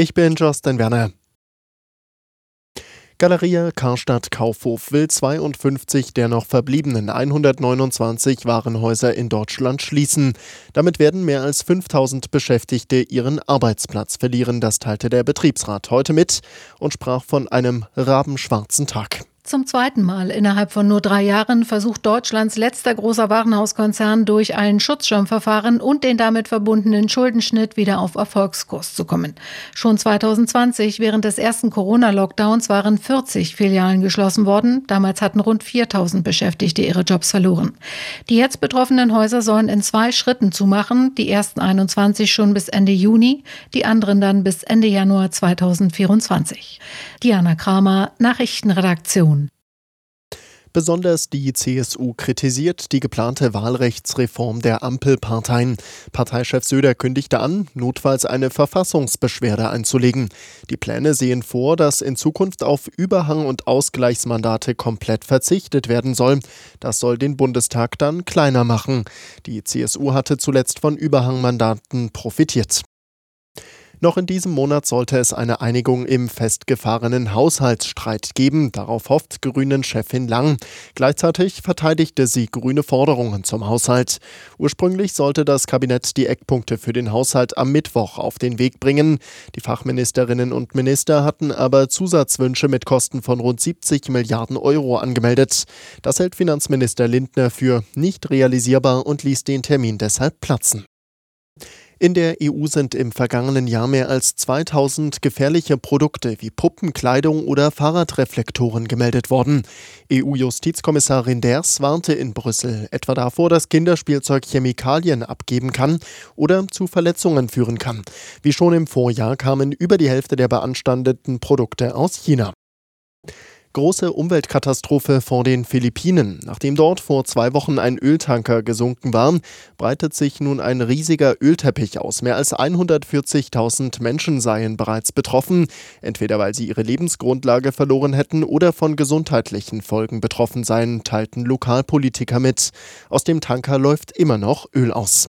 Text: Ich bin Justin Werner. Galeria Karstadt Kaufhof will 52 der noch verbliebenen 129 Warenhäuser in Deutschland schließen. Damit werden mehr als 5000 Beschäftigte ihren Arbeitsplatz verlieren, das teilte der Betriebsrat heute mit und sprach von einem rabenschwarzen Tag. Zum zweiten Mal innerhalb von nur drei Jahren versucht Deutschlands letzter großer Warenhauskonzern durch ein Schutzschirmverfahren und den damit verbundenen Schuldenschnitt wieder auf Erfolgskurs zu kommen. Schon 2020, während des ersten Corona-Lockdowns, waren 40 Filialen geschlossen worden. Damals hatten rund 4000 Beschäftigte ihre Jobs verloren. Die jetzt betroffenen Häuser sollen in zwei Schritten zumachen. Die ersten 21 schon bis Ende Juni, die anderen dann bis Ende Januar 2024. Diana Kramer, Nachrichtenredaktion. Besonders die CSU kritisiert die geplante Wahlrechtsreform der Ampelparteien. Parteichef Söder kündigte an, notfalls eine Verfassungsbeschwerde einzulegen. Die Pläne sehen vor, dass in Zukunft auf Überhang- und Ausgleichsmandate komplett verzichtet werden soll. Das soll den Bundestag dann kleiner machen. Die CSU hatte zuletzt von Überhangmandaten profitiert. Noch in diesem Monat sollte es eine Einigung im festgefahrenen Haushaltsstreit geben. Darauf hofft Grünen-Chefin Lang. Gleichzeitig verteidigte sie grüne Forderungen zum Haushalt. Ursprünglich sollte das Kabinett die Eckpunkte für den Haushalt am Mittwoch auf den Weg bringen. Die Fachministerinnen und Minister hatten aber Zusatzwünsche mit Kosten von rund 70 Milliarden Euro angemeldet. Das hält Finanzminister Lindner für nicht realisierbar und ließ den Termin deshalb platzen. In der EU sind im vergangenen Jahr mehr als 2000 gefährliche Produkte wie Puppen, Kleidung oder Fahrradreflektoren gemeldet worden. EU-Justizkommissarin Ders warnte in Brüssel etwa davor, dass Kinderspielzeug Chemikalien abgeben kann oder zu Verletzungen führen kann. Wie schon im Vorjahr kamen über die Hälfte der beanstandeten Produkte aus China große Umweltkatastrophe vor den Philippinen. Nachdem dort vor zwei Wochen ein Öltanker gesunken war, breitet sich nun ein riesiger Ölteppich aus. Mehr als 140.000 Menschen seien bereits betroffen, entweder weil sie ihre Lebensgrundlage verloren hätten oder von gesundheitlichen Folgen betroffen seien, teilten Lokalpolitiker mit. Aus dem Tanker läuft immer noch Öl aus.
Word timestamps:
Ich 0.00 0.14
bin 0.14 0.36
Justin 0.36 0.78
Werner. 0.78 1.10
Galeria 3.18 3.72
Karstadt 3.72 4.30
Kaufhof 4.30 4.92
will 4.92 5.08
52 5.08 6.14
der 6.14 6.28
noch 6.28 6.46
verbliebenen 6.46 7.10
129 7.10 8.44
Warenhäuser 8.44 9.12
in 9.16 9.28
Deutschland 9.28 9.82
schließen. 9.82 10.34
Damit 10.72 11.00
werden 11.00 11.24
mehr 11.24 11.42
als 11.42 11.62
5000 11.62 12.30
Beschäftigte 12.30 13.02
ihren 13.02 13.40
Arbeitsplatz 13.40 14.18
verlieren, 14.18 14.60
das 14.60 14.78
teilte 14.78 15.10
der 15.10 15.24
Betriebsrat 15.24 15.90
heute 15.90 16.12
mit 16.12 16.42
und 16.78 16.92
sprach 16.92 17.24
von 17.24 17.48
einem 17.48 17.84
rabenschwarzen 17.96 18.86
Tag. 18.86 19.27
Zum 19.48 19.66
zweiten 19.66 20.02
Mal 20.02 20.28
innerhalb 20.28 20.72
von 20.72 20.86
nur 20.86 21.00
drei 21.00 21.22
Jahren 21.22 21.64
versucht 21.64 22.04
Deutschlands 22.04 22.58
letzter 22.58 22.94
großer 22.94 23.30
Warenhauskonzern 23.30 24.26
durch 24.26 24.56
ein 24.56 24.78
Schutzschirmverfahren 24.78 25.80
und 25.80 26.04
den 26.04 26.18
damit 26.18 26.48
verbundenen 26.48 27.08
Schuldenschnitt 27.08 27.78
wieder 27.78 27.98
auf 27.98 28.14
Erfolgskurs 28.14 28.92
zu 28.92 29.06
kommen. 29.06 29.32
Schon 29.74 29.96
2020, 29.96 31.00
während 31.00 31.24
des 31.24 31.38
ersten 31.38 31.70
Corona-Lockdowns, 31.70 32.68
waren 32.68 32.98
40 32.98 33.56
Filialen 33.56 34.02
geschlossen 34.02 34.44
worden. 34.44 34.84
Damals 34.86 35.22
hatten 35.22 35.40
rund 35.40 35.64
4000 35.64 36.22
Beschäftigte 36.22 36.82
ihre 36.82 37.00
Jobs 37.00 37.30
verloren. 37.30 37.72
Die 38.28 38.36
jetzt 38.36 38.60
betroffenen 38.60 39.14
Häuser 39.16 39.40
sollen 39.40 39.70
in 39.70 39.80
zwei 39.80 40.12
Schritten 40.12 40.52
zumachen. 40.52 41.14
Die 41.14 41.30
ersten 41.30 41.60
21 41.60 42.30
schon 42.30 42.52
bis 42.52 42.68
Ende 42.68 42.92
Juni, 42.92 43.44
die 43.72 43.86
anderen 43.86 44.20
dann 44.20 44.44
bis 44.44 44.62
Ende 44.62 44.88
Januar 44.88 45.30
2024. 45.30 46.80
Diana 47.22 47.54
Kramer, 47.54 48.12
Nachrichtenredaktion. 48.18 49.37
Besonders 50.78 51.28
die 51.28 51.52
CSU 51.52 52.14
kritisiert 52.14 52.92
die 52.92 53.00
geplante 53.00 53.52
Wahlrechtsreform 53.52 54.62
der 54.62 54.84
Ampelparteien. 54.84 55.76
Parteichef 56.12 56.62
Söder 56.62 56.94
kündigte 56.94 57.40
an, 57.40 57.66
notfalls 57.74 58.24
eine 58.24 58.50
Verfassungsbeschwerde 58.50 59.70
einzulegen. 59.70 60.28
Die 60.70 60.76
Pläne 60.76 61.14
sehen 61.14 61.42
vor, 61.42 61.74
dass 61.74 62.00
in 62.00 62.14
Zukunft 62.14 62.62
auf 62.62 62.86
Überhang- 62.96 63.46
und 63.46 63.66
Ausgleichsmandate 63.66 64.76
komplett 64.76 65.24
verzichtet 65.24 65.88
werden 65.88 66.14
soll. 66.14 66.38
Das 66.78 67.00
soll 67.00 67.18
den 67.18 67.36
Bundestag 67.36 67.98
dann 67.98 68.24
kleiner 68.24 68.62
machen. 68.62 69.04
Die 69.46 69.64
CSU 69.64 70.12
hatte 70.12 70.36
zuletzt 70.36 70.78
von 70.78 70.96
Überhangmandaten 70.96 72.10
profitiert. 72.12 72.82
Noch 74.00 74.16
in 74.16 74.26
diesem 74.26 74.52
Monat 74.52 74.86
sollte 74.86 75.18
es 75.18 75.32
eine 75.32 75.60
Einigung 75.60 76.06
im 76.06 76.28
festgefahrenen 76.28 77.34
Haushaltsstreit 77.34 78.30
geben. 78.36 78.70
Darauf 78.70 79.08
hofft 79.08 79.42
Grünen-Chefin 79.42 80.28
Lang. 80.28 80.56
Gleichzeitig 80.94 81.62
verteidigte 81.62 82.28
sie 82.28 82.46
grüne 82.46 82.84
Forderungen 82.84 83.42
zum 83.42 83.66
Haushalt. 83.66 84.18
Ursprünglich 84.56 85.14
sollte 85.14 85.44
das 85.44 85.66
Kabinett 85.66 86.16
die 86.16 86.26
Eckpunkte 86.26 86.78
für 86.78 86.92
den 86.92 87.10
Haushalt 87.10 87.58
am 87.58 87.72
Mittwoch 87.72 88.18
auf 88.18 88.38
den 88.38 88.60
Weg 88.60 88.78
bringen. 88.78 89.18
Die 89.56 89.60
Fachministerinnen 89.60 90.52
und 90.52 90.76
Minister 90.76 91.24
hatten 91.24 91.50
aber 91.50 91.88
Zusatzwünsche 91.88 92.68
mit 92.68 92.84
Kosten 92.84 93.20
von 93.20 93.40
rund 93.40 93.60
70 93.60 94.10
Milliarden 94.10 94.56
Euro 94.56 94.98
angemeldet. 94.98 95.64
Das 96.02 96.20
hält 96.20 96.36
Finanzminister 96.36 97.08
Lindner 97.08 97.50
für 97.50 97.82
nicht 97.96 98.30
realisierbar 98.30 99.06
und 99.06 99.24
ließ 99.24 99.42
den 99.42 99.64
Termin 99.64 99.98
deshalb 99.98 100.40
platzen. 100.40 100.84
In 102.00 102.14
der 102.14 102.36
EU 102.40 102.66
sind 102.66 102.94
im 102.94 103.10
vergangenen 103.10 103.66
Jahr 103.66 103.88
mehr 103.88 104.08
als 104.08 104.36
2000 104.36 105.20
gefährliche 105.20 105.76
Produkte 105.76 106.36
wie 106.38 106.50
Puppen, 106.50 106.92
Kleidung 106.92 107.48
oder 107.48 107.72
Fahrradreflektoren 107.72 108.86
gemeldet 108.86 109.30
worden. 109.30 109.62
EU-Justizkommissarin 110.12 111.40
Ders 111.40 111.80
warnte 111.80 112.12
in 112.12 112.34
Brüssel 112.34 112.86
etwa 112.92 113.14
davor, 113.14 113.50
dass 113.50 113.68
Kinderspielzeug 113.68 114.46
Chemikalien 114.46 115.24
abgeben 115.24 115.72
kann 115.72 115.98
oder 116.36 116.68
zu 116.68 116.86
Verletzungen 116.86 117.48
führen 117.48 117.80
kann. 117.80 118.02
Wie 118.42 118.52
schon 118.52 118.74
im 118.74 118.86
Vorjahr 118.86 119.36
kamen 119.36 119.72
über 119.72 119.98
die 119.98 120.08
Hälfte 120.08 120.36
der 120.36 120.46
beanstandeten 120.46 121.40
Produkte 121.40 121.96
aus 121.96 122.14
China 122.14 122.52
große 123.72 124.12
Umweltkatastrophe 124.12 125.20
vor 125.20 125.44
den 125.44 125.64
Philippinen. 125.64 126.40
Nachdem 126.44 126.74
dort 126.74 126.98
vor 126.98 127.24
zwei 127.24 127.54
Wochen 127.54 127.78
ein 127.78 127.98
Öltanker 127.98 128.64
gesunken 128.64 129.12
war, 129.12 129.38
breitet 129.76 130.14
sich 130.14 130.40
nun 130.40 130.58
ein 130.58 130.80
riesiger 130.80 131.36
Ölteppich 131.40 132.00
aus. 132.00 132.22
Mehr 132.22 132.36
als 132.36 132.52
140.000 132.52 134.02
Menschen 134.02 134.40
seien 134.40 134.76
bereits 134.76 135.12
betroffen, 135.12 135.68
entweder 136.02 136.40
weil 136.40 136.54
sie 136.54 136.66
ihre 136.66 136.82
Lebensgrundlage 136.82 137.70
verloren 137.70 138.12
hätten 138.14 138.42
oder 138.42 138.72
von 138.72 138.96
gesundheitlichen 138.96 139.82
Folgen 139.82 140.20
betroffen 140.20 140.64
seien, 140.64 141.04
teilten 141.04 141.44
Lokalpolitiker 141.44 142.40
mit. 142.40 142.70
Aus 143.08 143.22
dem 143.22 143.40
Tanker 143.40 143.78
läuft 143.78 144.10
immer 144.10 144.38
noch 144.38 144.66
Öl 144.74 144.92
aus. 144.92 145.28